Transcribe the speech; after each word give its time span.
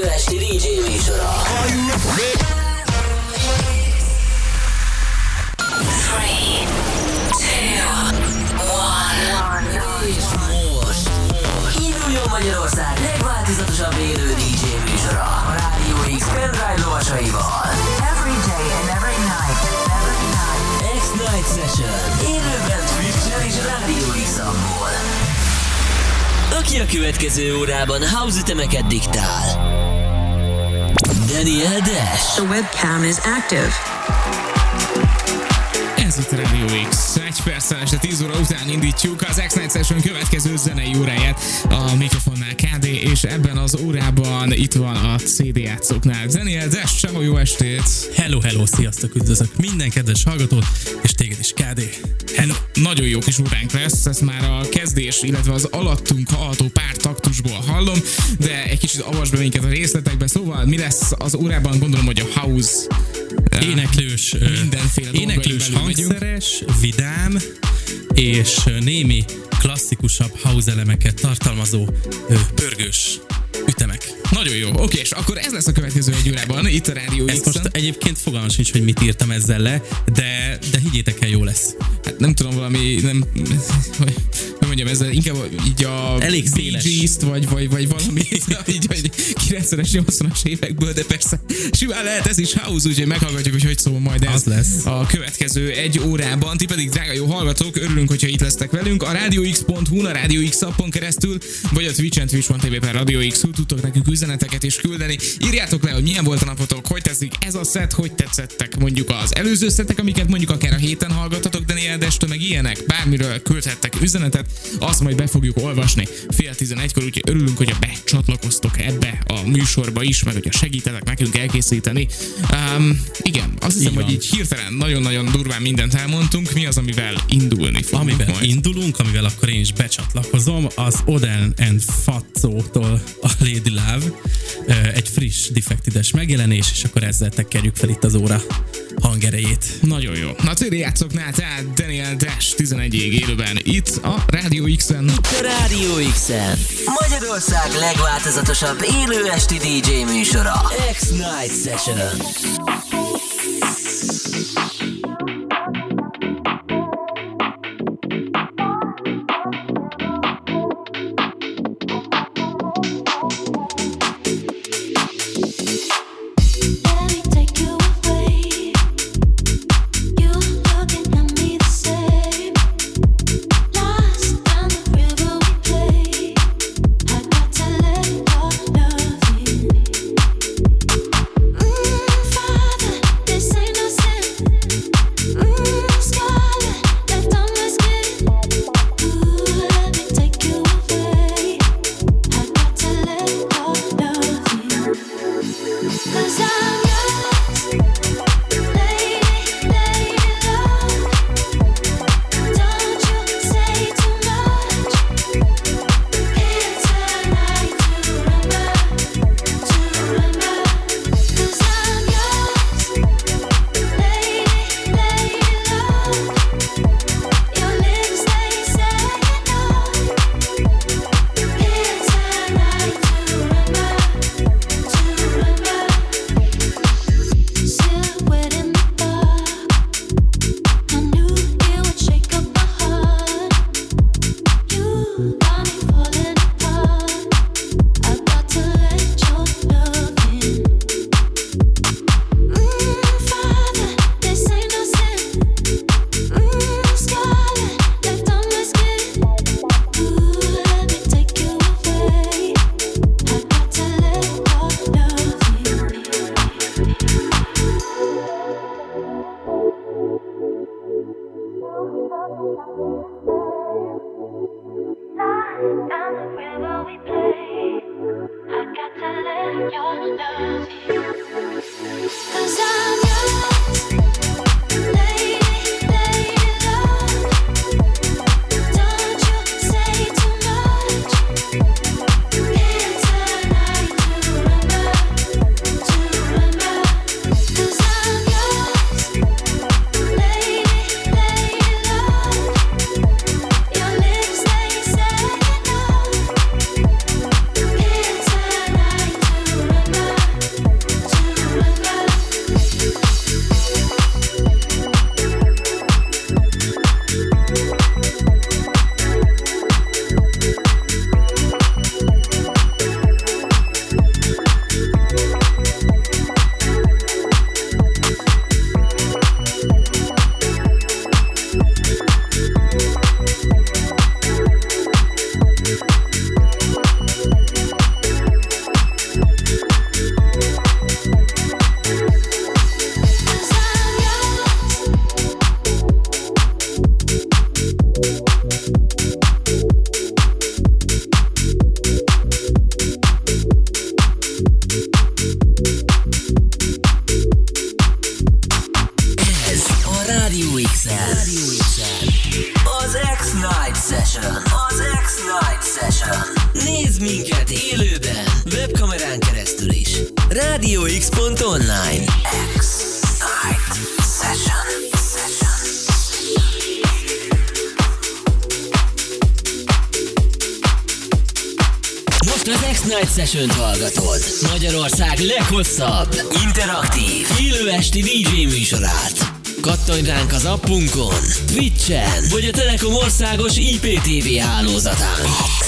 élő 0.00 0.08
esti 0.08 0.36
DJ 0.36 0.66
műsora. 0.90 1.32
Three, 2.06 2.34
two, 7.30 7.80
one. 8.72 9.82
És 10.06 10.24
most 10.44 11.10
induljon 11.86 12.28
Magyarország 12.30 12.98
legváltozatosabb 13.02 13.94
élő 13.98 14.34
DJ 14.34 14.64
műsora 14.90 15.22
a 15.22 15.54
Rádió 15.58 16.16
X 16.18 16.24
pendrive 16.24 16.74
lovasaival. 16.84 17.64
Every 18.12 18.36
day 18.50 18.66
and 18.78 18.88
every 18.96 19.18
night. 19.32 19.60
Every 19.98 20.26
night. 20.38 20.62
X-Night 21.00 21.48
Session. 21.56 21.98
Élőben 22.34 22.82
Twitch-en 22.96 23.42
és 23.46 23.54
Rádió. 23.66 24.10
Aki 26.58 26.78
a 26.78 26.86
következő 26.86 27.56
órában 27.56 28.08
house 28.08 28.38
ütemeket 28.40 28.86
diktál. 28.86 29.89
The 32.36 32.42
webcam 32.42 33.02
is 33.02 33.18
active. 33.24 34.19
Ez 36.10 36.18
itt 36.18 36.30
Radio 36.30 36.88
X. 36.88 37.16
Egy 37.16 37.42
perccel 37.44 37.78
este 37.80 37.96
10 37.96 38.22
óra 38.22 38.38
után 38.38 38.68
indítjuk 38.68 39.22
az 39.28 39.42
X-Night 39.46 39.70
Session 39.70 40.00
következő 40.00 40.56
zenei 40.56 40.92
óráját. 40.98 41.40
A 41.68 41.94
mikrofonnál 41.98 42.54
KD, 42.54 42.84
és 42.84 43.22
ebben 43.22 43.56
az 43.56 43.78
órában 43.84 44.52
itt 44.52 44.72
van 44.72 44.96
a 44.96 45.18
CD 45.18 45.56
játszóknál. 45.56 46.26
Daniel 46.26 46.68
Dash, 46.68 46.96
csávó, 47.00 47.20
jó 47.20 47.36
estét! 47.36 47.82
Hello, 48.14 48.40
hello, 48.40 48.66
sziasztok, 48.66 49.14
üdvözlök 49.14 49.56
minden 49.56 49.90
kedves 49.90 50.24
hallgatót, 50.24 50.66
és 51.02 51.12
téged 51.12 51.38
is, 51.40 51.52
KD. 51.52 51.98
Hello. 52.36 52.54
Nagyon 52.74 53.06
jó 53.06 53.18
kis 53.18 53.38
óránk 53.38 53.72
lesz, 53.72 54.06
ezt 54.06 54.20
már 54.20 54.44
a 54.44 54.68
kezdés, 54.68 55.22
illetve 55.22 55.52
az 55.52 55.64
alattunk 55.64 56.30
hallható 56.30 56.68
pár 56.68 56.96
taktusból 56.96 57.60
hallom, 57.66 57.98
de 58.38 58.64
egy 58.64 58.78
kicsit 58.78 59.00
avasd 59.00 59.32
be 59.32 59.38
minket 59.38 59.64
a 59.64 59.68
részletekbe, 59.68 60.26
szóval 60.26 60.64
mi 60.64 60.78
lesz 60.78 61.12
az 61.18 61.34
órában, 61.34 61.78
gondolom, 61.78 62.06
hogy 62.06 62.20
a 62.20 62.40
house 62.40 62.86
eh, 63.44 63.68
Éneklős, 63.68 64.34
ö, 64.34 64.50
Mindenféle 64.60 65.10
dolgain 65.10 65.28
éneklős 65.28 65.68
belül 65.68 65.86
megyünk. 65.86 65.99
Hangszeres, 66.08 66.62
vidám, 66.80 67.38
és 68.14 68.58
némi 68.80 69.24
klasszikusabb 69.58 70.38
house 70.42 70.70
elemeket 70.70 71.20
tartalmazó 71.20 71.88
pörgős 72.54 73.18
ütemek. 73.66 74.10
Nagyon 74.30 74.56
jó, 74.56 74.68
oké, 74.74 74.98
és 74.98 75.10
akkor 75.10 75.38
ez 75.38 75.52
lesz 75.52 75.66
a 75.66 75.72
következő 75.72 76.12
egy 76.24 76.30
órában, 76.30 76.68
itt 76.68 76.88
a 76.88 76.92
Rádió 76.92 77.26
Ezt 77.26 77.40
X-en. 77.40 77.62
most 77.62 77.76
egyébként 77.76 78.18
fogalmam 78.18 78.48
sincs, 78.48 78.72
hogy 78.72 78.82
mit 78.82 79.02
írtam 79.02 79.30
ezzel 79.30 79.58
le, 79.58 79.82
de, 80.12 80.58
de 80.70 80.78
higgyétek 80.78 81.22
el, 81.22 81.28
jó 81.28 81.44
lesz. 81.44 81.74
Hát 82.04 82.18
nem 82.18 82.34
tudom, 82.34 82.54
valami, 82.54 82.98
nem, 83.02 83.24
mondjam, 84.74 84.88
ez 84.88 85.14
inkább 85.14 85.36
így 85.66 85.84
a 85.84 86.16
Elég 86.20 86.50
Bee 86.50 86.80
széles. 86.80 87.10
Vagy, 87.20 87.48
vagy, 87.48 87.70
vagy 87.70 87.88
valami 87.88 88.20
így, 88.74 88.86
vagy 88.86 89.10
90-es, 89.48 89.88
80-as 89.92 90.44
évekből, 90.44 90.92
de 90.92 91.04
persze 91.04 91.40
simán 91.72 92.04
lehet 92.04 92.26
ez 92.26 92.38
is 92.38 92.52
house, 92.54 92.88
úgyhogy 92.88 93.06
meghallgatjuk, 93.06 93.52
hogy 93.54 93.64
hogy 93.64 93.78
szól 93.78 94.00
majd 94.00 94.22
ez 94.24 94.34
Az 94.34 94.44
lesz. 94.44 94.86
a 94.86 95.06
következő 95.08 95.70
egy 95.70 95.98
órában. 95.98 96.56
Ti 96.56 96.66
pedig, 96.66 96.88
drága 96.88 97.12
jó 97.12 97.26
hallgatók, 97.26 97.76
örülünk, 97.76 98.08
hogyha 98.08 98.26
itt 98.28 98.40
lesztek 98.40 98.70
velünk. 98.70 99.02
A 99.02 99.12
radiox.hu, 99.12 100.04
a 100.06 100.12
Radio 100.12 100.48
X 100.48 100.62
appon 100.62 100.90
keresztül, 100.90 101.38
vagy 101.72 101.84
a 101.84 101.92
Twitch-en, 101.92 102.26
twitch.tv 102.26 102.74
per 102.80 102.94
Radio 102.94 103.28
X 103.28 103.44
tudtok 103.54 103.82
nekünk 103.82 104.08
üzeneteket 104.08 104.62
is 104.62 104.76
küldeni. 104.76 105.18
Írjátok 105.44 105.84
le, 105.84 105.90
hogy 105.90 106.02
milyen 106.02 106.24
volt 106.24 106.42
a 106.42 106.44
napotok, 106.44 106.86
hogy 106.86 107.02
tetszik 107.02 107.32
ez 107.40 107.54
a 107.54 107.64
set, 107.64 107.92
hogy 107.92 108.12
tetszettek 108.12 108.78
mondjuk 108.78 109.10
az 109.22 109.36
előző 109.36 109.68
szetek, 109.68 109.98
amiket 109.98 110.28
mondjuk 110.28 110.50
akár 110.50 110.72
a 110.72 110.76
héten 110.76 111.10
hallgatatok, 111.10 111.64
Daniel 111.64 111.98
Destől, 111.98 112.28
meg 112.28 112.40
ilyenek, 112.40 112.84
bármiről 112.86 113.42
küldhettek 113.42 114.00
üzenetet, 114.02 114.46
azt 114.78 115.00
majd 115.00 115.16
be 115.16 115.26
fogjuk 115.26 115.56
olvasni 115.56 116.08
fél 116.28 116.54
tizenegykor, 116.54 117.04
úgyhogy 117.04 117.22
örülünk, 117.26 117.56
hogy 117.56 117.74
becsatlakoztok 117.80 118.80
ebbe 118.80 119.22
a 119.26 119.48
műsorba 119.48 120.02
is, 120.02 120.22
meg 120.22 120.34
hogyha 120.34 120.52
segítetek 120.52 121.04
nekünk 121.04 121.36
elkészíteni. 121.36 122.08
Um, 122.76 123.00
igen, 123.22 123.52
azt 123.60 123.76
hiszem, 123.78 123.94
hogy 123.94 124.10
így 124.10 124.24
hirtelen 124.24 124.72
nagyon-nagyon 124.72 125.30
durván 125.32 125.62
mindent 125.62 125.94
elmondtunk. 125.94 126.52
Mi 126.52 126.66
az, 126.66 126.76
amivel 126.76 127.14
indulni 127.28 127.82
fogunk 127.82 128.10
Amivel 128.10 128.34
majd? 128.34 128.48
indulunk, 128.48 128.98
amivel 128.98 129.24
akkor 129.24 129.48
én 129.48 129.60
is 129.60 129.72
becsatlakozom, 129.72 130.66
az 130.74 131.02
Oden 131.04 131.54
and 131.58 131.82
Fatso-tól 132.02 133.02
a 133.22 133.30
Lady 133.38 133.70
Love, 133.70 134.12
egy 134.94 135.08
friss 135.08 135.48
defektides 135.48 136.10
megjelenés, 136.10 136.66
és 136.72 136.84
akkor 136.84 137.02
ezzel 137.02 137.28
tekerjük 137.28 137.76
fel 137.76 137.88
itt 137.88 138.04
az 138.04 138.14
óra 138.14 138.42
hangerejét. 139.02 139.64
Nagyon 139.82 140.16
jó. 140.16 140.28
Na, 140.42 140.54
CD 140.54 140.72
játszoknál, 140.72 141.32
tehát 141.32 141.72
Daniel 141.74 142.16
Dash 142.16 142.54
11-ig 142.56 143.12
élőben 143.22 143.58
itt 143.62 143.88
a 144.02 144.24
Radio 144.26 144.64
X-en. 144.76 145.08
A 145.08 145.42
Rádió 145.42 146.10
X-en. 146.12 146.58
Magyarország 147.00 147.72
legváltozatosabb 147.80 148.82
élő 148.82 149.30
esti 149.30 149.56
DJ 149.56 150.12
műsora. 150.12 150.54
X-Night 150.92 151.62
Session. 151.64 151.98
Session-t 373.30 373.52
hallgatod. 373.52 374.20
Magyarország 374.52 375.18
leghosszabb, 375.18 376.08
interaktív, 376.44 377.26
élő 377.40 377.70
esti 377.70 378.00
DJ 378.00 378.44
műsorát. 378.44 379.32
Kattanj 379.60 380.02
ránk 380.02 380.32
az 380.32 380.44
appunkon, 380.44 381.14
Twitchen, 381.46 382.24
vagy 382.30 382.44
a 382.44 382.50
Telekom 382.50 382.94
országos 382.94 383.56
IPTV 383.56 384.36
hálózatán. 384.40 385.59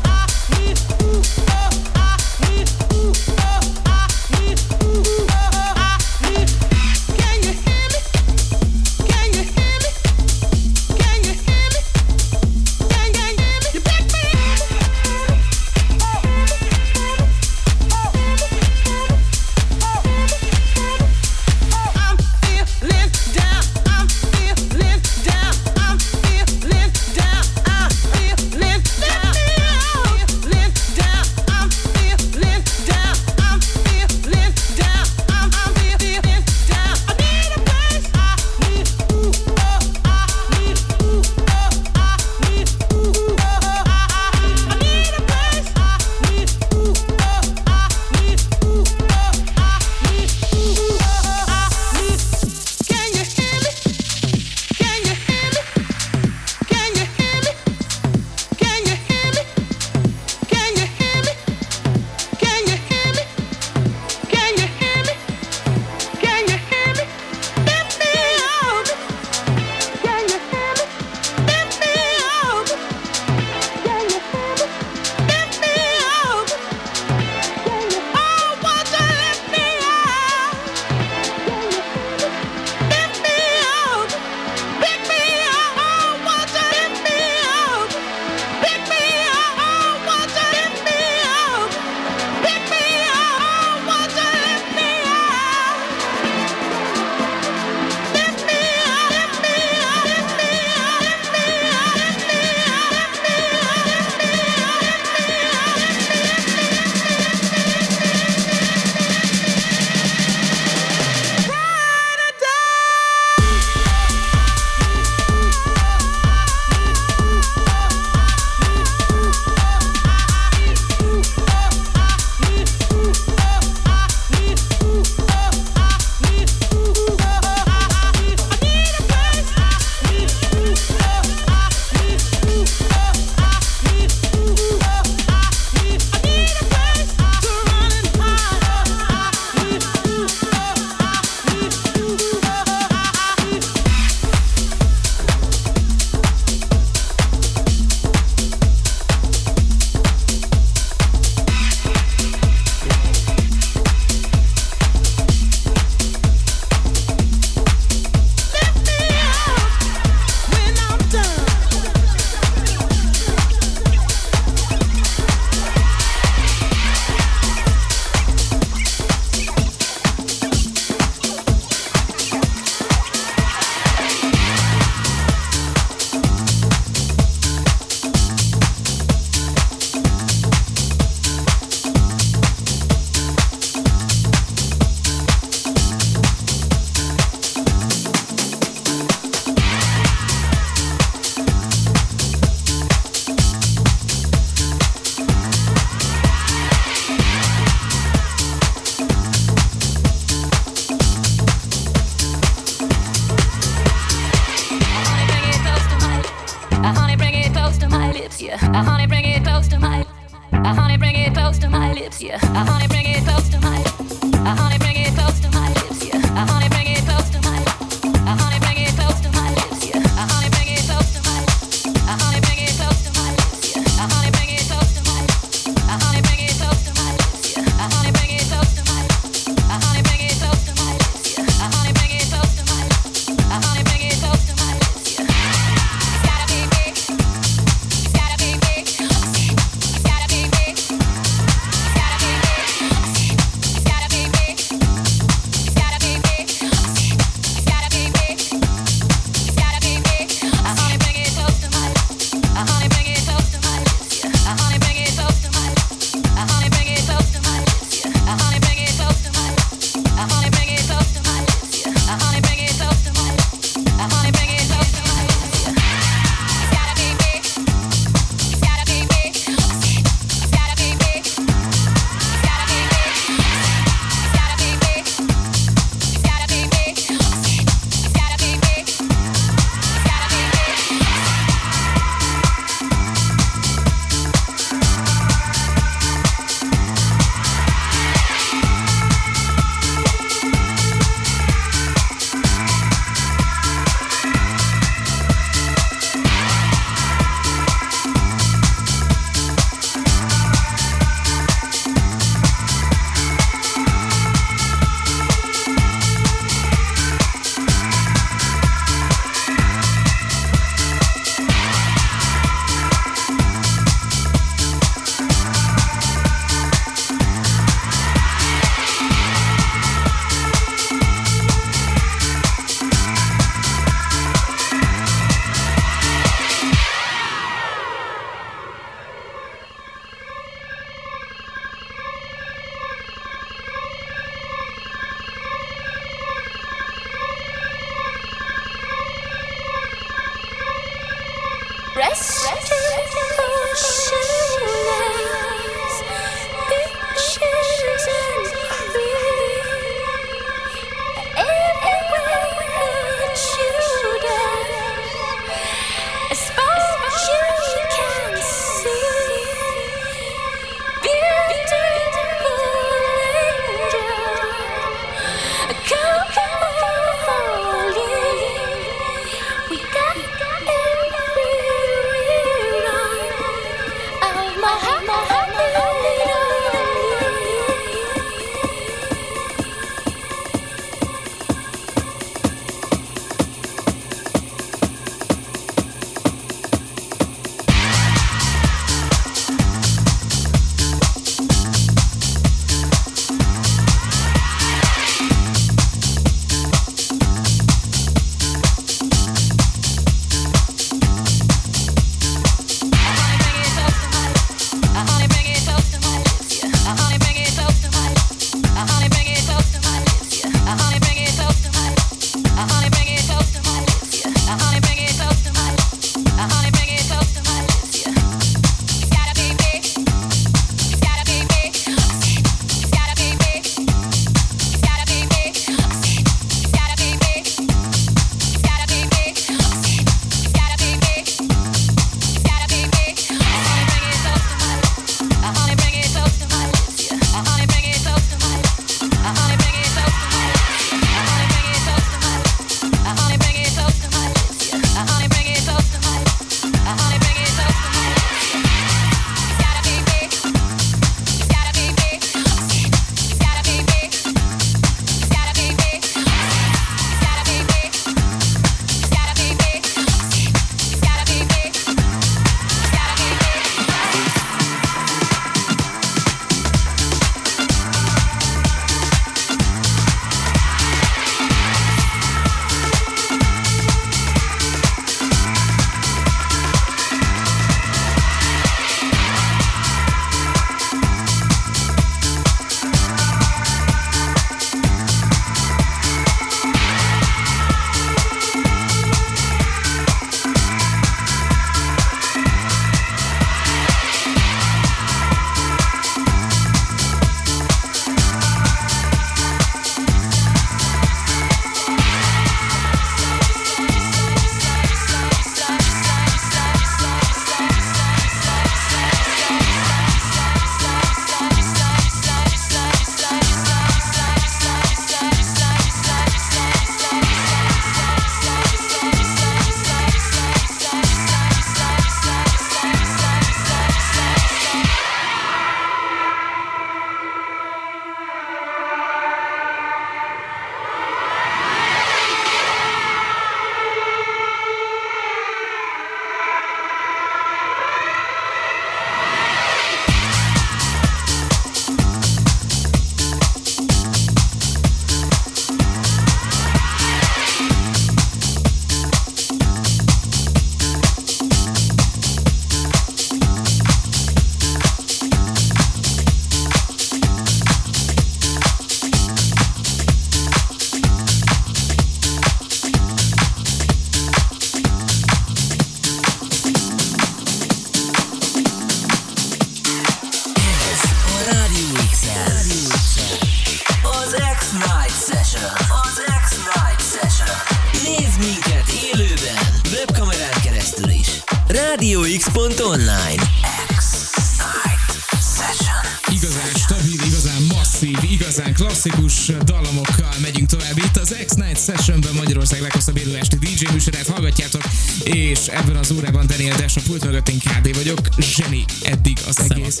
Klasszikus 588.82 589.50
dallamokkal 589.64 590.34
megyünk 590.40 590.68
tovább. 590.68 590.98
Itt 590.98 591.16
az 591.16 591.34
X-Night 591.46 591.84
Sessionben 591.84 592.34
Magyarország 592.34 592.80
leghosszabb 592.80 593.16
élő 593.16 593.36
esti 593.36 593.56
DJ 593.56 593.84
műsorát 593.92 594.26
hallgatjátok, 594.26 594.82
és 595.24 595.58
ebben 595.66 595.96
az 595.96 596.10
órában 596.10 596.46
Daniel 596.46 596.76
Dash 596.76 596.98
a 596.98 597.00
pult 597.06 597.24
mögött 597.24 597.48
én 597.48 597.58
KD 597.58 597.96
vagyok. 597.96 598.18
Zseni 598.38 598.84
eddig 599.02 599.38
az 599.46 599.70
egész. 599.70 600.00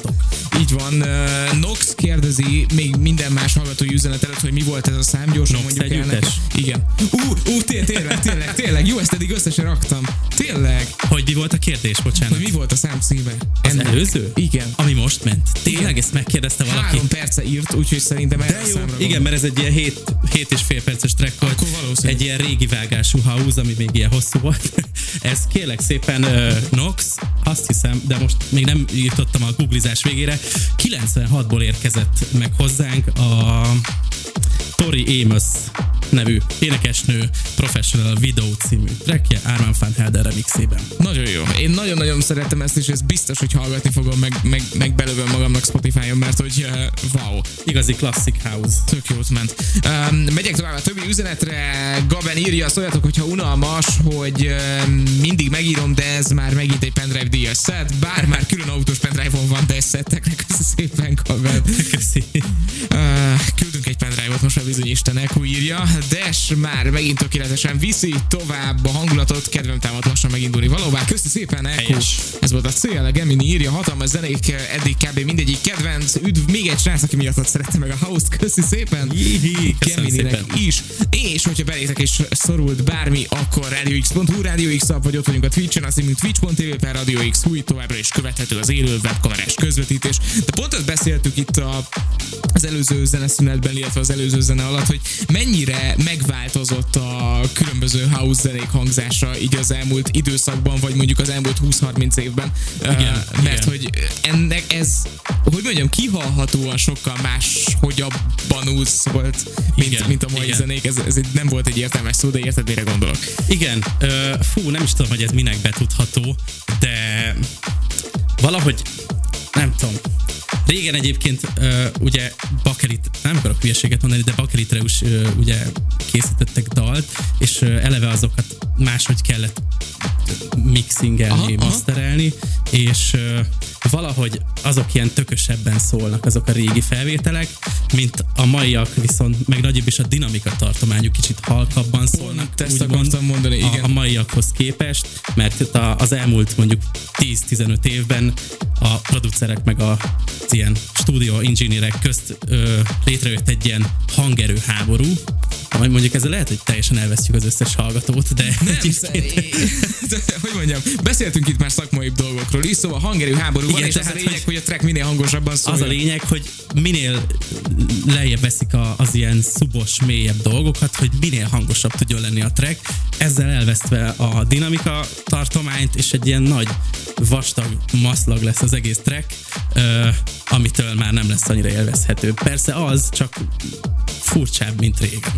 Így 0.60 0.72
van. 0.72 1.02
Uh, 1.02 1.58
Nox 1.60 1.94
kérdezi 1.94 2.66
még 2.74 2.96
minden 2.96 3.32
más 3.32 3.54
hallgatói 3.54 3.92
üzenet 3.92 4.24
előtt, 4.24 4.40
hogy 4.40 4.52
mi 4.52 4.62
volt 4.62 4.88
ez 4.88 4.96
a 4.96 5.02
szám, 5.02 5.32
gyorsan 5.32 5.60
Nox 5.62 5.74
mondjuk 5.74 6.00
el 6.00 6.06
neki. 6.06 6.26
Igen. 6.54 6.86
Ú, 7.10 7.18
ú, 7.46 7.62
té- 7.66 7.84
tényleg, 7.84 8.20
tényleg, 8.20 8.54
tényleg. 8.54 8.86
Jó, 8.86 8.98
ezt 8.98 9.12
eddig 9.12 9.30
összesen 9.30 9.64
raktam. 9.64 10.04
Tényleg. 10.36 10.86
Hogy 10.98 11.22
mi 11.26 11.34
volt 11.34 11.52
a 11.52 11.58
kérdés, 11.58 12.00
bocsánat? 12.02 12.34
Hogy 12.34 12.44
mi 12.44 12.50
volt 12.50 12.72
a 12.72 12.76
szám 12.76 13.00
címe? 13.00 13.32
Az 13.62 13.78
előző? 13.78 14.32
Igen. 14.34 14.66
Ami 14.76 14.92
most 14.92 15.24
ment. 15.24 15.48
Tényleg 15.62 15.98
ezt 15.98 16.12
megkérdezte 16.12 16.64
valaki? 16.64 16.84
Három 16.84 17.08
perce 17.08 17.44
írt, 17.44 17.74
úgyhogy 17.74 18.00
szerintem 18.00 18.40
jó. 18.68 18.71
Számra 18.72 18.94
Igen, 18.98 19.22
mert 19.22 19.34
ez 19.34 19.44
egy 19.44 19.58
ilyen 19.58 19.72
7, 19.72 20.02
7 20.32 20.52
és 20.52 20.60
fél 20.60 20.82
perces 20.82 21.14
track 21.14 21.40
volt. 21.40 21.52
Akkor 21.52 21.68
valószínű. 21.80 22.12
Egy 22.12 22.20
ilyen 22.20 22.38
régi 22.38 22.66
vágású 22.66 23.18
house, 23.24 23.60
ami 23.60 23.74
még 23.78 23.88
ilyen 23.92 24.10
hosszú 24.10 24.38
volt. 24.38 24.72
ez 25.32 25.38
kérlek 25.52 25.80
szépen 25.80 26.24
uh, 26.24 26.52
Nox, 26.70 27.14
azt 27.44 27.66
hiszem, 27.66 28.02
de 28.06 28.18
most 28.18 28.36
még 28.48 28.64
nem 28.64 28.84
jutottam 28.92 29.42
a 29.42 29.50
googlizás 29.58 30.02
végére, 30.02 30.38
96-ból 30.82 31.60
érkezett 31.60 32.26
meg 32.38 32.52
hozzánk 32.56 33.06
a 33.06 33.62
Tori 34.82 35.22
Amos 35.22 35.42
nevű 36.12 36.38
énekesnő 36.58 37.30
Professional 37.56 38.14
Video 38.14 38.44
című 38.68 38.90
trackje 39.04 39.40
Arman 39.44 39.74
van 39.78 39.94
Helder 39.96 40.24
remixében. 40.24 40.80
Nagyon 40.98 41.28
jó. 41.28 41.42
Én 41.60 41.70
nagyon-nagyon 41.70 42.20
szeretem 42.20 42.62
ezt, 42.62 42.76
és 42.76 42.86
ez 42.86 43.00
biztos, 43.00 43.38
hogy 43.38 43.52
hallgatni 43.52 43.90
fogom, 43.90 44.18
meg, 44.18 44.32
meg, 44.42 44.62
meg 44.78 44.94
belövöm 44.94 45.28
magamnak 45.30 45.64
Spotify-on, 45.64 46.16
mert 46.16 46.40
hogy 46.40 46.66
uh, 47.12 47.22
wow, 47.22 47.40
Igazi 47.64 47.92
classic 47.92 48.42
house. 48.42 48.76
tök 48.86 49.08
jót 49.08 49.30
ment. 49.30 49.54
Um, 49.84 50.16
megyek 50.34 50.56
tovább 50.56 50.76
a 50.76 50.80
többi 50.80 51.00
üzenetre. 51.08 51.56
Gaben 52.08 52.36
írja, 52.36 52.68
szóljatok, 52.68 53.02
hogyha 53.02 53.24
unalmas, 53.24 53.86
hogy 54.04 54.50
um, 54.86 55.02
mindig 55.20 55.50
megírom, 55.50 55.94
de 55.94 56.04
ez 56.16 56.26
már 56.30 56.54
megint 56.54 56.82
egy 56.82 56.92
pendrive 56.92 57.28
díjas 57.28 57.56
szed, 57.56 57.94
bár 58.00 58.26
már 58.26 58.46
külön 58.46 58.68
autós 58.68 58.98
pendrive-on 58.98 59.48
van, 59.48 59.64
de 59.66 59.76
ezt 59.76 59.88
szedteknek, 59.88 60.44
köszi 60.46 60.62
szépen, 60.76 61.18
Gaben. 61.24 61.62
Köszi. 61.90 62.24
Uh, 62.90 63.40
küldünk 63.56 63.86
egy 63.86 63.96
pendrive-ot 63.96 64.42
most 64.42 64.56
bizony 64.74 64.90
Istenek, 64.90 65.36
úgy 65.36 65.48
írja. 65.48 65.82
Dash 66.08 66.54
már 66.54 66.90
megint 66.90 67.18
tökéletesen 67.18 67.78
viszi 67.78 68.14
tovább 68.28 68.86
a 68.86 68.88
hangulatot, 68.88 69.48
kedvem 69.48 69.78
támad 69.78 70.06
lassan 70.06 70.30
megindulni 70.30 70.68
valóban. 70.68 71.04
Köszi 71.06 71.28
szépen, 71.28 71.66
Eko. 71.66 71.82
Helyes. 71.82 72.16
Ez 72.40 72.52
volt 72.52 72.66
a 72.66 72.70
cél, 72.70 73.04
a 73.04 73.10
Gemini 73.10 73.44
írja, 73.44 73.70
hatalmas 73.70 74.08
zenék, 74.08 74.54
eddig 74.78 74.96
kb. 74.96 75.18
mindegyik 75.18 75.60
kedvenc. 75.60 76.14
Üdv 76.14 76.50
még 76.50 76.66
egy 76.66 76.78
srác, 76.78 77.02
aki 77.02 77.16
miatt 77.16 77.46
szerette 77.46 77.78
meg 77.78 77.90
a 77.90 77.96
house 78.04 78.26
Köszi 78.38 78.60
szépen. 78.60 79.12
Gemininek 79.78 80.44
is. 80.58 80.82
És 81.10 81.44
hogyha 81.44 81.64
belétek 81.64 81.98
is 81.98 82.20
szorult 82.30 82.84
bármi, 82.84 83.26
akkor 83.28 83.66
radiox.hu, 83.68 84.42
Radio 84.42 84.76
X 84.76 84.86
vagy 85.02 85.16
ott 85.16 85.26
vagyunk 85.26 85.44
a 85.44 85.48
Twitch-en, 85.48 85.84
azt 85.84 85.96
mondjuk 85.96 86.18
twitch.tv 86.18 86.76
per 86.80 86.94
Radio 86.94 87.30
X, 87.30 87.44
új 87.44 87.60
továbbra 87.60 87.96
is 87.96 88.08
követhető 88.08 88.58
az 88.58 88.70
élő 88.70 88.98
webkamerás 89.04 89.54
közvetítés. 89.54 90.16
De 90.18 90.52
pont 90.52 90.74
ezt 90.74 90.86
beszéltük 90.86 91.36
itt 91.36 91.56
a, 91.56 91.88
az 92.52 92.64
előző 92.64 93.04
zeneszünetben, 93.04 93.76
illetve 93.76 94.00
az 94.00 94.10
előző 94.10 94.40
zene 94.40 94.61
alatt, 94.64 94.86
hogy 94.86 95.00
mennyire 95.32 95.94
megváltozott 96.04 96.96
a 96.96 97.40
különböző 97.52 98.08
house 98.12 98.42
zenék 98.42 98.68
hangzása 98.68 99.38
így 99.38 99.56
az 99.56 99.72
elmúlt 99.72 100.08
időszakban, 100.12 100.78
vagy 100.80 100.94
mondjuk 100.94 101.18
az 101.18 101.28
elmúlt 101.28 101.56
20-30 101.64 102.16
évben. 102.16 102.52
Igen, 102.80 103.10
Uh, 103.12 103.42
mert 103.42 103.66
igen. 103.66 103.68
hogy 103.68 103.90
ennek 104.22 104.72
ez, 104.72 105.02
hogy 105.44 105.62
mondjam, 105.62 105.90
kihalhatóan 105.90 106.76
sokkal 106.76 107.16
más, 107.22 107.64
hogy 107.80 108.00
abban 108.00 108.68
úgy 108.68 108.86
szólt, 108.86 109.36
mint, 109.76 109.92
Igen, 109.92 110.08
mint 110.08 110.24
a 110.24 110.28
mai 110.32 110.44
igen. 110.44 110.56
zenék. 110.56 110.84
Ez, 110.84 110.96
ez 111.06 111.14
nem 111.32 111.46
volt 111.46 111.66
egy 111.66 111.78
értelmes 111.78 112.16
szó, 112.16 112.28
de 112.28 112.38
érted, 112.38 112.68
mire 112.68 112.82
gondolok. 112.82 113.16
Igen, 113.46 113.84
ö, 113.98 114.34
fú, 114.54 114.70
nem 114.70 114.82
is 114.82 114.92
tudom, 114.92 115.10
hogy 115.10 115.22
ez 115.22 115.30
minek 115.30 115.56
betudható, 115.58 116.36
de 116.80 116.96
valahogy 118.40 118.82
nem 119.52 119.74
tudom. 119.78 119.94
Régen 120.66 120.94
egyébként 120.94 121.40
ö, 121.54 121.86
ugye 122.00 122.32
bakelit, 122.62 123.10
nem 123.22 123.36
akarok 123.36 123.60
hülyeséget 123.60 124.02
mondani, 124.02 124.22
de 124.22 124.32
bakelitre 124.36 124.78
is 124.84 125.02
ö, 125.02 125.28
ugye 125.38 125.66
készítettek 126.10 126.68
dalt, 126.68 127.06
és 127.38 127.60
ö, 127.60 127.76
eleve 127.76 128.08
azokat 128.08 128.44
máshogy 128.76 129.22
kellett 129.22 129.62
mixingelni, 130.64 131.40
Aha, 131.42 131.52
aha. 131.58 131.68
masterelni, 131.68 132.32
és 132.70 133.12
ö, 133.14 133.40
valahogy 133.90 134.40
azok 134.62 134.94
ilyen 134.94 135.10
tökösebben 135.10 135.78
szólnak, 135.78 136.24
azok 136.24 136.48
a 136.48 136.52
régi 136.52 136.80
felvételek, 136.80 137.48
mint 137.94 138.24
a 138.36 138.46
maiak, 138.46 138.94
viszont 138.94 139.48
meg 139.48 139.60
nagyobb 139.60 139.86
is 139.86 139.98
a 139.98 140.06
dinamika 140.06 140.56
tartományuk 140.58 141.12
kicsit 141.12 141.38
halkabban 141.42 142.06
szólnak. 142.06 142.46
Pont 142.54 142.60
ezt 142.60 142.80
akartam 142.80 143.24
mondani, 143.24 143.62
a, 143.62 143.66
igen. 143.66 143.84
a 143.84 143.88
maiakhoz 143.88 144.46
képest, 144.52 145.08
mert 145.34 145.74
a, 145.74 145.96
az 145.96 146.12
elmúlt 146.12 146.56
mondjuk 146.56 146.82
10-15 147.18 147.84
évben 147.84 148.32
a 148.80 148.94
producerek 148.96 149.64
meg 149.64 149.80
a, 149.80 149.96
ilyen 150.50 150.76
stúdió 150.92 151.40
inženierek 151.40 151.98
közt 152.02 152.36
ö, 152.46 152.80
létrejött 153.04 153.48
egy 153.48 153.66
ilyen 153.66 153.86
hangerő 154.14 154.56
háború, 154.66 155.04
ami 155.70 155.88
mondjuk 155.88 156.14
ezzel 156.14 156.30
lehet, 156.30 156.48
hogy 156.48 156.60
teljesen 156.64 156.98
elvesztjük 156.98 157.36
az 157.36 157.44
összes 157.44 157.74
hallgatót, 157.74 158.34
de 158.34 158.56
Nem, 158.64 158.76
egyébként- 159.12 159.54
hogy 160.42 160.50
mondjam, 160.54 160.80
beszéltünk 161.02 161.48
itt 161.48 161.58
már 161.58 161.72
szakmai 161.72 162.12
dolgokról 162.16 162.64
is, 162.64 162.76
szóval 162.76 162.98
hangerő 162.98 163.34
háború 163.34 163.70
van, 163.72 163.80
Igen, 163.80 163.88
és 163.90 163.94
az 163.96 164.00
a 164.00 164.04
tehát, 164.08 164.16
lényeg, 164.16 164.32
hogy- 164.32 164.44
hogy 164.44 164.56
a 164.56 164.62
track 164.62 164.82
minél 164.82 165.04
hangosabban 165.04 165.52
Az 165.52 165.58
szóljon. 165.60 165.82
a 165.82 165.90
lényeg, 165.90 166.20
hogy 166.20 166.50
minél 166.74 167.26
lejjebb 168.06 168.40
veszik 168.40 168.74
a, 168.74 168.94
az 168.98 169.14
ilyen 169.14 169.42
szubos, 169.42 170.00
mélyebb 170.06 170.42
dolgokat, 170.42 170.96
hogy 170.96 171.10
minél 171.20 171.46
hangosabb 171.46 171.92
tudjon 171.92 172.20
lenni 172.20 172.40
a 172.42 172.50
track, 172.54 172.88
ezzel 173.18 173.48
elvesztve 173.48 174.08
a 174.16 174.44
dinamika 174.44 175.06
tartományt, 175.24 175.94
és 175.94 176.12
egy 176.12 176.26
ilyen 176.26 176.42
nagy, 176.42 176.68
vastag 177.28 177.76
maszlag 177.92 178.42
lesz 178.42 178.62
az 178.62 178.72
egész 178.72 178.98
track, 179.04 179.34
ö, 179.74 180.08
amitől 180.48 180.94
már 180.94 181.12
nem 181.12 181.28
lesz 181.28 181.48
annyira 181.48 181.68
élvezhető. 181.68 182.32
Persze 182.44 182.74
az, 182.84 183.08
csak 183.10 183.36
furcsább, 184.20 184.80
mint 184.80 185.00
régen. 185.00 185.32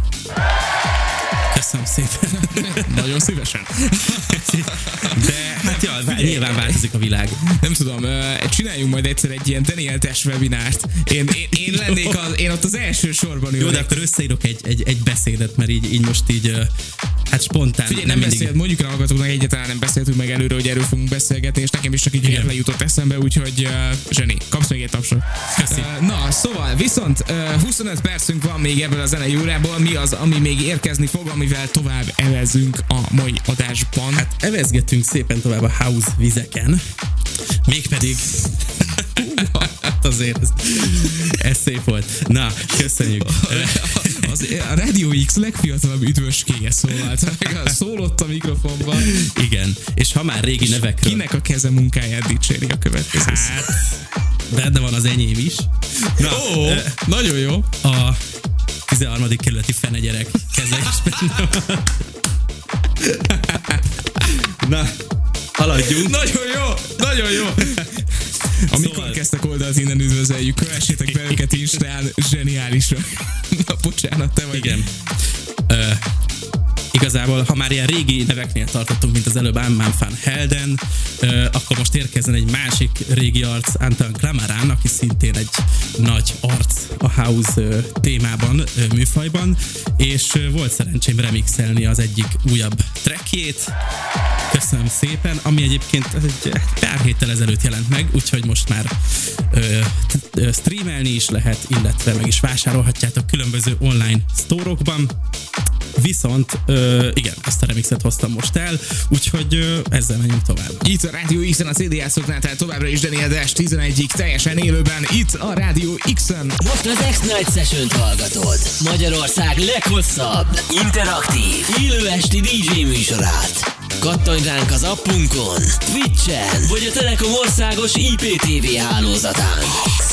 Köszönöm 1.55 1.87
szépen. 1.87 2.39
Nagyon 3.03 3.21
szívesen. 3.21 3.61
De 5.27 5.59
hát 5.63 5.83
ja, 5.83 5.93
vá- 6.05 6.23
nyilván 6.23 6.55
változik 6.55 6.95
a 6.95 6.99
világ. 6.99 7.29
Nem 7.61 7.73
tudom, 7.73 8.05
csináljunk 8.51 8.91
majd 8.93 9.07
egyszer 9.07 9.31
egy 9.31 9.49
ilyen 9.49 9.63
Daniel 9.63 9.99
Tess 9.99 10.25
webinárt. 10.25 10.89
Én, 11.13 11.29
én, 11.35 11.49
én 11.67 11.75
lennék 11.79 12.17
az, 12.17 12.35
én 12.41 12.51
ott 12.51 12.65
az 12.65 12.77
első 12.77 13.13
sorban 13.13 13.53
Jó, 13.55 13.59
de 13.59 13.65
ülnék. 13.65 13.81
akkor 13.81 13.99
összeírok 13.99 14.45
egy, 14.45 14.61
egy, 14.63 14.83
egy 14.87 14.99
beszédet, 15.03 15.57
mert 15.57 15.71
így, 15.71 15.93
így 15.93 16.07
most 16.07 16.23
így, 16.31 16.57
hát 17.31 17.43
spontán. 17.43 17.87
Figyelj, 17.87 18.07
nem, 18.07 18.19
nem 18.19 18.29
beszélt, 18.29 18.55
mondjuk 18.55 18.81
rá 18.81 18.89
hallgatóknak 18.89 19.27
egyáltalán 19.29 19.67
nem 19.69 19.79
beszéltünk 19.79 20.17
meg 20.17 20.31
előre, 20.31 20.55
hogy 20.55 20.69
erről 20.69 20.83
fogunk 20.83 21.09
beszélgetni, 21.09 21.63
és 21.63 21.71
nekem 21.71 21.93
is 21.93 22.01
csak 22.01 22.15
így 22.15 22.25
Igen. 22.29 22.47
lejutott 22.47 22.81
eszembe, 22.81 23.19
úgyhogy 23.19 23.53
uh, 23.65 23.97
zseni, 24.11 24.37
kapsz 24.49 24.69
még 24.69 24.83
egy 24.83 24.91
tapsot. 24.91 25.19
Köszi. 25.57 25.81
Uh, 25.81 26.07
na, 26.07 26.31
szóval, 26.31 26.75
viszont 26.75 27.25
uh, 27.29 27.63
25 27.63 28.01
percünk 28.01 28.43
van 28.45 28.61
még 28.61 28.81
ebből 28.81 29.01
a 29.01 29.07
zenei 29.07 29.37
órából, 29.37 29.79
mi 29.79 29.95
az, 29.95 30.13
ami 30.13 30.39
még 30.39 30.61
érkezni 30.61 31.07
fog, 31.07 31.24
amivel 31.29 31.71
tovább 31.71 32.13
evezünk 32.17 32.79
a 32.89 33.01
mai 33.11 33.35
adásban. 33.47 34.13
Hát, 34.13 34.35
evezgetünk 34.39 35.05
szépen 35.05 35.41
tovább 35.41 35.63
a 35.63 35.73
house 35.79 36.15
vizeken, 36.19 36.81
mégpedig 37.67 38.17
hát 39.81 40.05
azért 40.05 40.39
ez, 40.43 40.49
ez 41.39 41.59
szép 41.65 41.85
volt. 41.85 42.29
Na, 42.29 42.53
köszönjük. 42.79 43.23
az, 44.33 44.47
a 44.71 44.75
Radio 44.75 45.09
X 45.27 45.37
legfiatalabb 45.37 46.03
üdvöskéje 46.03 46.71
szólalt 46.71 47.25
meg, 47.25 47.69
szólott 47.69 48.21
a 48.21 48.27
mikrofonban. 48.27 49.03
Igen, 49.41 49.77
és 49.95 50.13
ha 50.13 50.23
már 50.23 50.45
régi 50.45 50.69
nevekről... 50.69 51.13
Kinek 51.13 51.35
a 51.35 51.41
keze 51.41 51.71
munkáját 51.71 52.27
dicséri 52.27 52.67
a 52.71 52.79
következő? 52.79 53.33
Hát, 53.33 53.65
benne 54.55 54.81
van 54.81 54.95
az 54.95 55.05
enyém 55.05 55.39
is. 55.39 55.55
Na, 56.19 56.31
Ó, 56.57 56.67
ö, 56.67 56.75
nagyon 57.07 57.39
jó. 57.39 57.65
a 57.83 58.17
13. 58.87 59.37
kerületi 59.37 59.73
fenegyerek 59.73 60.27
keze 60.57 60.77
is 60.77 61.13
benne 61.13 61.49
van. 61.67 61.83
Na, 64.69 64.89
haladjunk. 65.53 66.09
Nagyon 66.11 66.43
jó, 66.55 66.75
nagyon 66.99 67.31
jó. 67.31 67.45
Amikor 68.71 68.95
Szóval- 68.95 69.11
kezdtek 69.11 69.45
oldalt 69.45 69.79
innen 69.79 70.01
üdvözöljük, 70.01 70.55
kövessétek 70.55 71.13
be 71.13 71.21
őket 71.31 71.53
Instán, 71.53 72.05
zseniálisak. 72.31 73.05
Na, 73.67 73.75
bocsánat, 73.83 74.33
te 74.35 74.45
vagy. 74.47 74.57
Igen. 74.57 74.85
Ö, 75.69 75.75
igazából, 76.95 77.43
ha 77.43 77.55
már 77.55 77.71
ilyen 77.71 77.87
régi 77.87 78.23
neveknél 78.23 78.65
tartottunk, 78.65 79.13
mint 79.13 79.27
az 79.27 79.37
előbb 79.37 79.55
Amman 79.55 79.95
van 79.99 80.19
Helden, 80.23 80.81
akkor 81.53 81.79
most 81.79 81.95
érkezzen 81.95 82.35
egy 82.35 82.51
másik 82.51 82.91
régi 83.15 83.43
arc, 83.43 83.83
Anton 83.83 84.13
Clamaran, 84.13 84.71
aki 84.71 84.89
szintén 84.89 85.37
egy 85.37 85.49
nagy 85.99 86.35
arc 86.41 86.87
a 86.99 87.11
house 87.11 87.81
témában, 88.01 88.65
műfajban, 88.95 89.57
és 89.97 90.33
volt 90.53 90.73
szerencsém 90.73 91.21
remixelni 91.21 91.87
az 91.87 91.99
egyik 91.99 92.27
újabb 92.51 92.83
trackjét, 93.03 93.73
Köszönöm 94.61 94.87
szépen, 94.87 95.41
ami 95.43 95.63
egyébként 95.63 96.07
egy 96.15 96.53
pár 96.81 97.01
héttel 97.01 97.31
ezelőtt 97.31 97.63
jelent 97.63 97.89
meg, 97.89 98.09
úgyhogy 98.13 98.47
most 98.47 98.69
már 98.69 98.85
streamelni 100.53 101.09
is 101.09 101.29
lehet, 101.29 101.67
illetve 101.69 102.15
meg 102.15 102.27
is 102.27 102.41
vásárolhatjátok 102.41 103.27
különböző 103.27 103.77
online 103.79 104.19
sztórokban. 104.35 105.11
Viszont 106.01 106.59
ö, 106.67 106.84
igen, 107.15 107.35
ezt 107.45 107.63
a 107.63 107.67
remixet 107.67 108.03
hoztam 108.03 108.33
most 108.33 108.57
el, 108.57 108.79
úgyhogy 109.09 109.55
ö, 109.55 109.79
ezzel 109.91 110.17
menjünk 110.17 110.43
tovább. 110.43 110.71
Itt 110.83 111.03
a 111.05 111.11
Rádió 111.11 111.41
X-en 111.51 111.67
a 111.67 111.73
CD 111.73 111.93
játszóknál, 111.93 112.41
tehát 112.41 112.57
továbbra 112.57 112.87
is 112.87 113.01
Daniel 113.01 113.29
Dash 113.29 113.55
11-ig 113.57 114.07
teljesen 114.07 114.59
élőben, 114.59 115.07
itt 115.13 115.35
a 115.35 115.53
Rádió 115.53 115.99
X-en. 116.15 116.47
Most 116.47 116.87
az 116.87 117.07
X-Night 117.11 117.53
Session-t 117.55 117.93
hallgatod. 117.93 118.59
Magyarország 118.85 119.59
leghosszabb, 119.59 120.61
interaktív, 120.83 121.67
élő 121.81 122.09
esti 122.09 122.41
DJ 122.41 122.83
műsorát. 122.83 123.75
Kattanj 124.01 124.43
ránk 124.43 124.71
az 124.71 124.83
appunkon, 124.83 125.63
Twitch-en, 125.79 126.67
vagy 126.69 126.91
a 126.91 126.99
Telekom 126.99 127.33
országos 127.33 127.93
IPTV 127.95 128.77
hálózatán. 128.77 130.04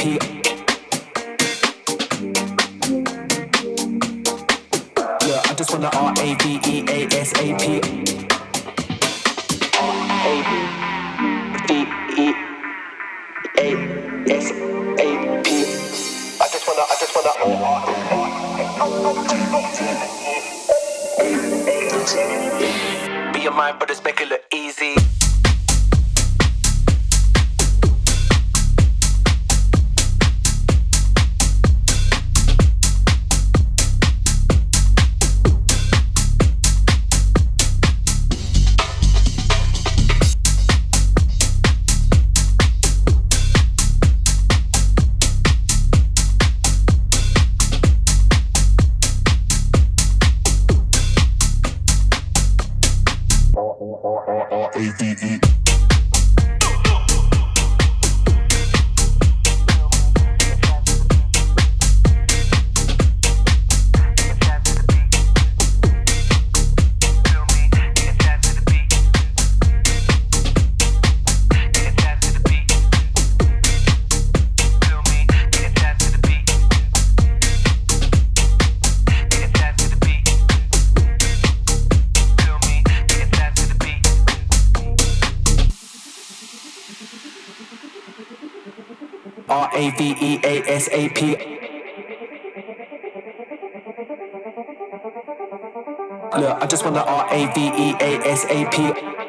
Look, 0.00 0.22
I 5.28 5.54
just 5.58 5.70
wanna 5.72 5.90
R 5.92 6.14
A 6.16 6.34
V 6.36 6.58
E 6.66 6.84
A 6.88 7.06
S 7.12 7.32
A 7.36 7.54
P. 7.58 7.80
R 9.78 9.94
A 10.24 10.34
V 11.68 11.72
E 11.74 12.32
A 13.58 13.76
S 14.32 14.46
A 14.50 15.08
P. 15.44 15.48
I 16.40 16.48
just 16.48 16.64
wanna, 16.66 16.80
I 16.80 16.96
just 16.98 17.12
wanna 17.14 17.32
oh, 17.44 17.60
oh, 17.60 17.84
oh. 23.20 23.32
Be 23.34 23.40
your 23.40 23.52
mind, 23.52 23.76
but 23.78 23.89
V 90.60 90.66
E 90.66 90.66
A 90.66 90.72
S 90.72 90.88
A 90.90 91.08
P. 91.08 91.36
Look, 96.40 96.62
I 96.62 96.66
just 96.66 96.84
wanna 96.84 97.00
R 97.00 97.26
A 97.30 97.52
V 97.54 97.60
E 97.60 97.94
A 98.00 98.28
S 98.28 98.44
A 98.48 98.64
P. 98.70 99.19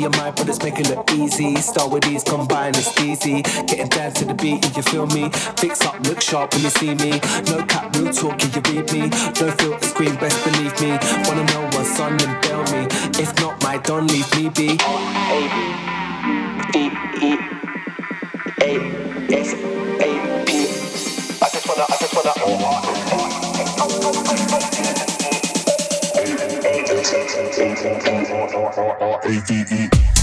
your 0.00 0.10
mind, 0.10 0.34
but 0.36 0.48
it's 0.48 0.62
making 0.62 0.86
it 0.86 0.98
easy. 1.12 1.56
Start 1.56 1.90
with 1.92 2.04
these, 2.04 2.24
combine 2.24 2.70
it's 2.74 2.98
easy. 3.00 3.42
Getting 3.42 3.88
down 3.88 4.12
to 4.12 4.24
the 4.24 4.34
beat, 4.34 4.64
you 4.76 4.82
feel 4.82 5.06
me? 5.08 5.28
Fix 5.58 5.82
up, 5.84 6.00
look 6.06 6.20
sharp 6.20 6.54
when 6.54 6.62
you 6.62 6.70
see 6.70 6.94
me. 6.94 7.20
No 7.50 7.64
cap, 7.66 7.94
real 7.96 8.12
talk, 8.12 8.38
can 8.38 8.50
you 8.52 8.62
read 8.70 8.92
me? 8.92 9.08
Don't 9.34 9.54
feel 9.60 9.78
the 9.78 9.86
screen, 9.86 10.14
best 10.16 10.42
believe 10.44 10.74
me. 10.80 10.90
Wanna 11.26 11.44
know 11.52 11.64
what's 11.74 12.00
on, 12.00 12.16
then 12.16 12.40
tell 12.42 12.62
me. 12.72 12.86
If 13.20 13.38
not, 13.40 13.62
my 13.62 13.78
don't 13.78 14.06
leave 14.06 14.30
me 14.36 14.48
be. 14.48 14.78
A 14.80 15.40
D 16.72 16.90
E 17.22 17.38
A 18.62 18.72
S 19.32 19.52
A 19.54 20.10
P. 20.46 20.50
I 21.42 21.48
just 21.52 21.68
wanna, 21.68 21.84
I 21.88 21.96
just 22.00 22.14
wanna. 22.14 22.99
A-D-E. 29.22 30.19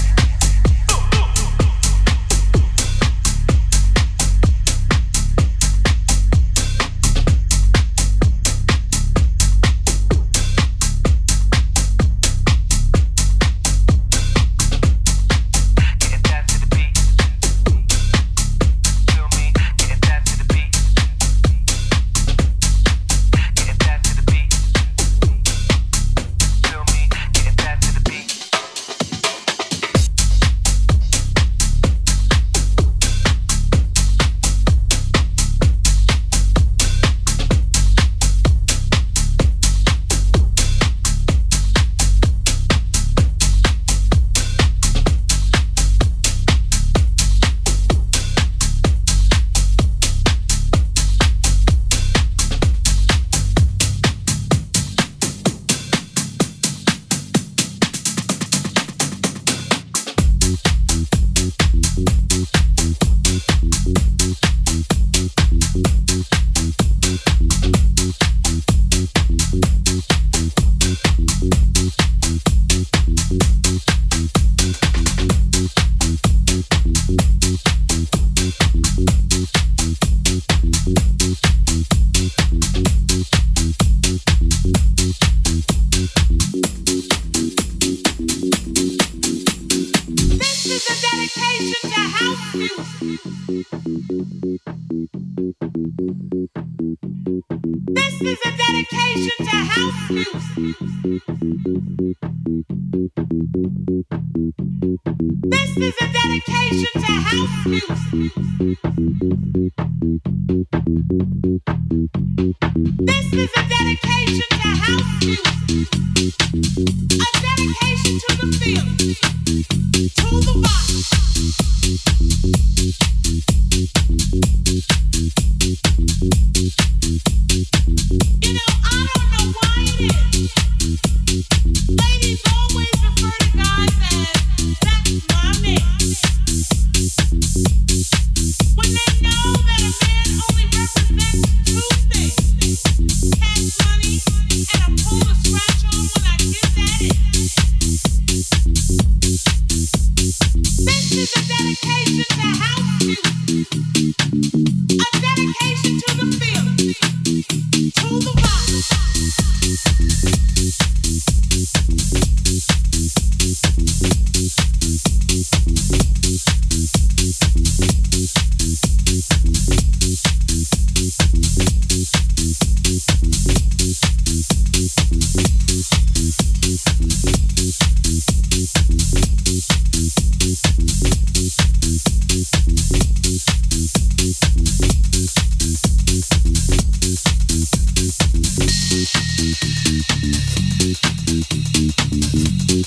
Beep, 191.38 192.86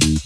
beep. 0.00 0.25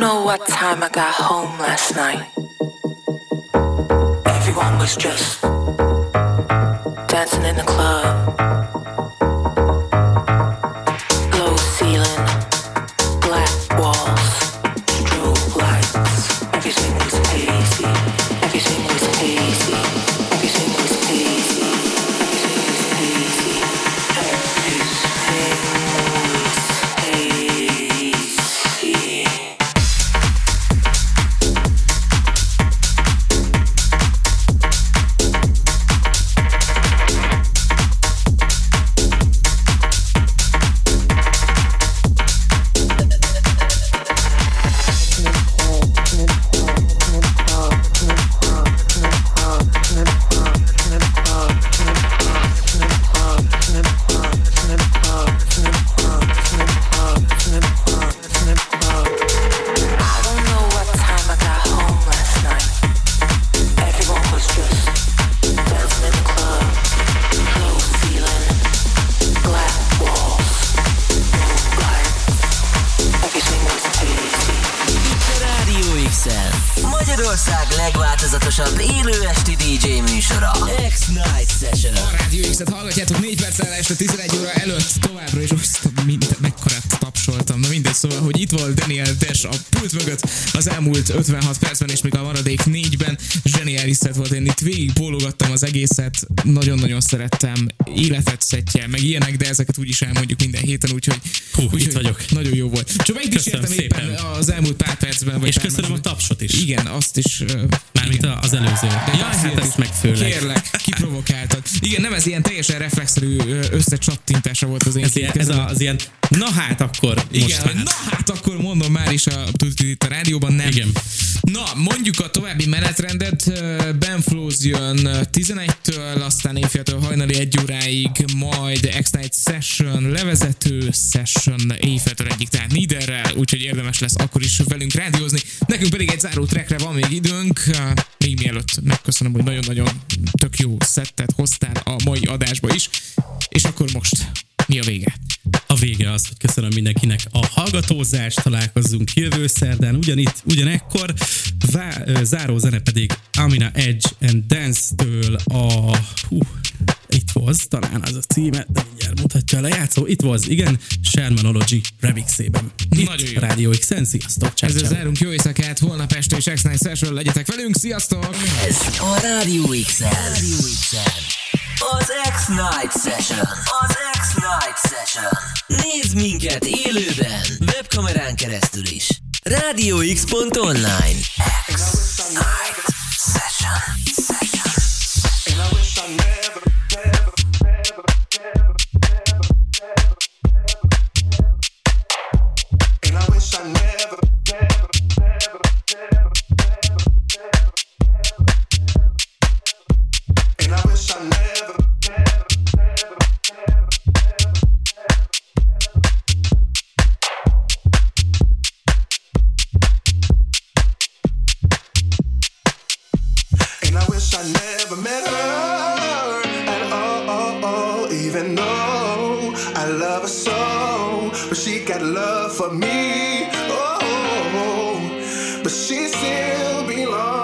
Don't 0.00 0.14
know 0.14 0.24
what 0.24 0.46
time 0.48 0.82
I 0.82 0.88
got 0.88 1.12
home 1.14 1.58
last 1.58 1.94
night. 1.94 2.26
Everyone 4.24 4.78
was 4.78 4.96
just 4.96 5.42
dancing 7.08 7.44
in 7.44 7.56
the 7.56 7.64
club. 7.66 8.49
Az 95.62 95.68
egészet, 95.68 96.26
nagyon-nagyon 96.44 97.00
szerettem, 97.00 97.66
életet 97.94 98.40
szettje, 98.40 98.86
meg 98.86 99.02
ilyenek, 99.02 99.36
de 99.36 99.48
ezeket 99.48 99.78
úgyis 99.78 100.02
elmondjuk 100.02 100.40
minden 100.40 100.62
héten, 100.62 100.90
úgyhogy, 100.94 101.16
Hú, 101.52 101.62
úgyhogy 101.62 101.80
itt 101.80 101.92
vagyok. 101.92 102.30
Nagyon 102.30 102.54
jó 102.54 102.68
volt. 102.68 102.92
Csak 102.96 103.16
megdísértem 103.16 103.60
Köszönöm 103.60 103.84
éppen 103.84 104.06
szépen. 104.06 104.24
az 104.24 104.50
elmúlt 104.50 104.76
pár 104.76 104.96
percben. 104.96 105.38
Vagy 105.38 105.48
És 105.48 105.54
pár 105.54 105.64
köszönöm 105.64 105.90
a 105.90 105.94
másodperc- 105.94 106.18
tapsot 106.18 106.42
is. 106.42 106.60
Igen, 106.60 106.86
azt 106.86 107.16
is. 107.16 107.42
Mármint 107.92 108.22
igen. 108.22 108.38
az 108.42 108.52
előző. 108.52 108.86
De 108.86 109.12
Jaj, 109.18 109.36
hát 109.36 109.58
ezt 109.58 109.76
meg 109.76 109.88
főleg. 109.88 110.30
Kérlek, 110.30 110.70
kiprovokáltad. 110.82 111.62
Igen, 111.80 112.00
nem 112.00 112.12
ez 112.12 112.26
ilyen 112.26 112.42
teljesen 112.42 112.78
reflexzerű 112.78 113.36
összecsattintása 113.70 114.66
volt 114.66 114.82
az 114.82 114.96
én 114.96 115.04
Ez, 115.04 115.16
ilyen, 115.16 115.32
ez 115.38 115.48
a, 115.48 115.66
az 115.66 115.80
ilyen, 115.80 115.98
na 116.30 116.50
hát 116.50 116.80
akkor 116.80 117.14
most 117.14 117.26
Igen, 117.30 117.60
hát. 117.60 117.74
na 117.74 117.90
hát 118.10 118.30
akkor 118.30 118.56
mondom 118.56 118.92
már 118.92 119.12
is 119.12 119.26
a, 119.26 119.44
itt 119.82 120.04
a 120.04 120.08
rádióban, 120.08 120.52
nem. 120.52 120.68
Igen. 120.68 120.92
Na, 121.40 121.62
mondjuk 121.74 122.20
a 122.20 122.30
további 122.30 122.66
menetrendet. 122.66 123.52
Ben 123.98 124.20
Flows 124.20 124.56
jön 124.60 125.04
ö, 125.04 125.20
11-től, 125.32 126.24
aztán 126.24 126.56
éjféltől 126.56 127.00
hajnali 127.00 127.34
1 127.34 127.58
óráig, 127.62 128.10
majd 128.36 128.98
X-Night 129.02 129.34
Session, 129.44 130.10
levezető 130.10 130.90
Session 131.12 131.72
éjféltől 131.80 132.26
egyik, 132.26 132.48
tehát 132.48 132.72
Niderrel, 132.72 133.32
úgyhogy 133.36 133.62
érdemes 133.62 133.98
lesz 133.98 134.14
akkor 134.16 134.42
is 134.42 134.60
velünk 134.64 134.92
rádiózni. 134.92 135.38
Nekünk 135.66 135.90
pedig 135.90 136.10
egy 136.10 136.20
záró 136.20 136.44
trackre 136.44 136.78
van 136.78 136.94
még 136.94 137.10
időnk, 137.10 137.60
még 138.18 138.38
mielőtt 138.40 138.80
megköszönöm, 138.82 139.32
hogy 139.32 139.44
nagyon-nagyon 139.44 139.88
tök 140.40 140.58
jó 140.58 140.76
szettet 140.80 141.32
hoztál 141.36 141.82
a 141.84 141.96
mai 142.04 142.20
adásba 142.20 142.74
is. 142.74 142.88
És 143.48 143.64
akkor 143.64 143.88
most 143.92 144.30
mi 144.70 144.78
a 144.78 144.82
vége? 144.82 145.14
A 145.66 145.74
vége 145.74 146.12
az, 146.12 146.26
hogy 146.26 146.36
köszönöm 146.38 146.70
mindenkinek 146.74 147.20
a 147.30 147.46
hallgatózást, 147.46 148.42
találkozzunk 148.42 149.12
jövő 149.14 149.46
szerdán, 149.46 149.94
ugyanitt, 149.94 150.42
ugyanekkor. 150.44 151.14
Vá, 151.72 152.02
záró 152.22 152.58
zene 152.58 152.78
pedig 152.78 153.12
Amina 153.32 153.70
Edge 153.74 154.08
and 154.20 154.44
Dance-től 154.46 155.34
a... 155.44 155.96
Hú, 156.28 156.38
itt 157.08 157.28
was, 157.34 157.56
talán 157.68 158.02
az 158.02 158.14
a 158.14 158.20
címe, 158.20 158.66
de 158.68 158.82
mindjárt 158.86 159.20
mutatja 159.20 159.58
a 159.58 159.60
lejátszó. 159.60 160.06
Itt 160.06 160.22
was, 160.22 160.46
igen, 160.46 160.78
Shermanology 161.02 161.80
remixében. 162.00 162.72
Itt 162.90 163.06
Nagyon 163.08 163.30
jó. 163.30 163.40
Rádió 163.40 163.70
X-en, 163.70 164.04
sziasztok, 164.04 164.52
ciao, 164.54 164.70
Ezzel 164.70 164.88
zárunk 164.88 165.18
jó 165.18 165.30
éjszakát, 165.30 165.78
holnap 165.78 166.12
este 166.12 166.36
és 166.36 166.50
X-Night 166.54 166.82
Session 166.82 167.12
legyetek 167.12 167.46
velünk, 167.46 167.76
sziasztok! 167.76 168.36
Ez 168.68 168.76
a 168.98 169.18
Rádió 169.22 169.74
X-en. 169.86 170.10
Rádió 170.10 170.56
X-en. 170.80 171.39
Az 171.80 172.12
X-Night 172.32 172.92
Session. 173.02 173.46
Az 173.80 173.96
X-Night 174.20 174.78
Session. 174.88 175.32
Nézd 175.66 176.14
minket 176.14 176.64
élőben, 176.64 177.40
webkamerán 177.66 178.36
keresztül 178.36 178.86
is. 178.86 179.08
RádioX.online 179.42 181.18
X-Night 181.72 182.84
Session. 183.16 183.80
Session. 184.26 184.68
And 185.46 185.60
I 185.60 185.80
I 201.12 201.24
never. 201.24 201.59
wish 214.30 214.38
I 214.38 214.52
never 214.52 214.96
met 215.02 215.26
her 215.26 216.42
at 216.68 216.92
all. 216.92 218.12
Even 218.12 218.54
though 218.54 219.52
I 219.74 219.86
love 219.86 220.22
her 220.22 220.28
so, 220.28 221.30
but 221.48 221.56
she 221.56 221.84
got 221.84 222.02
love 222.02 222.52
for 222.52 222.70
me. 222.70 223.48
Oh, 223.70 225.60
but 225.62 225.72
she 225.72 226.08
still 226.08 226.86
belongs. 226.86 227.39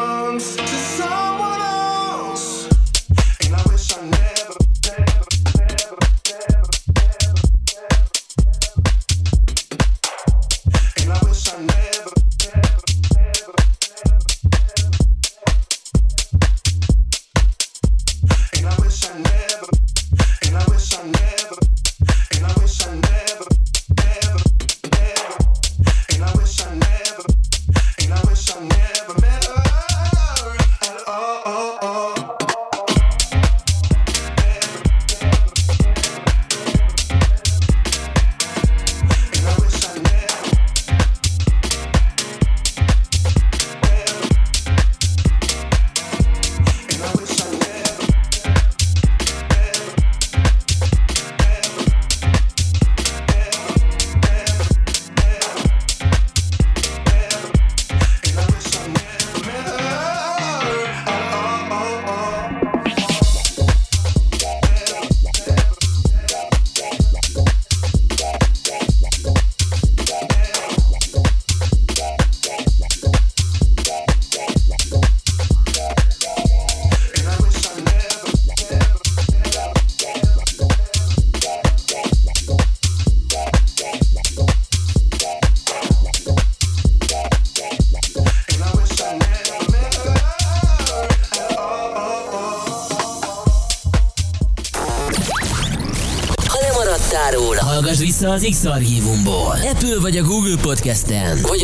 az 98.37 98.47
X-Archívumból. 98.51 99.57
Apple 99.73 99.99
vagy 100.01 100.17
a 100.17 100.23
Google 100.23 100.57
Podcast-en, 100.63 101.39
vagy 101.43 101.51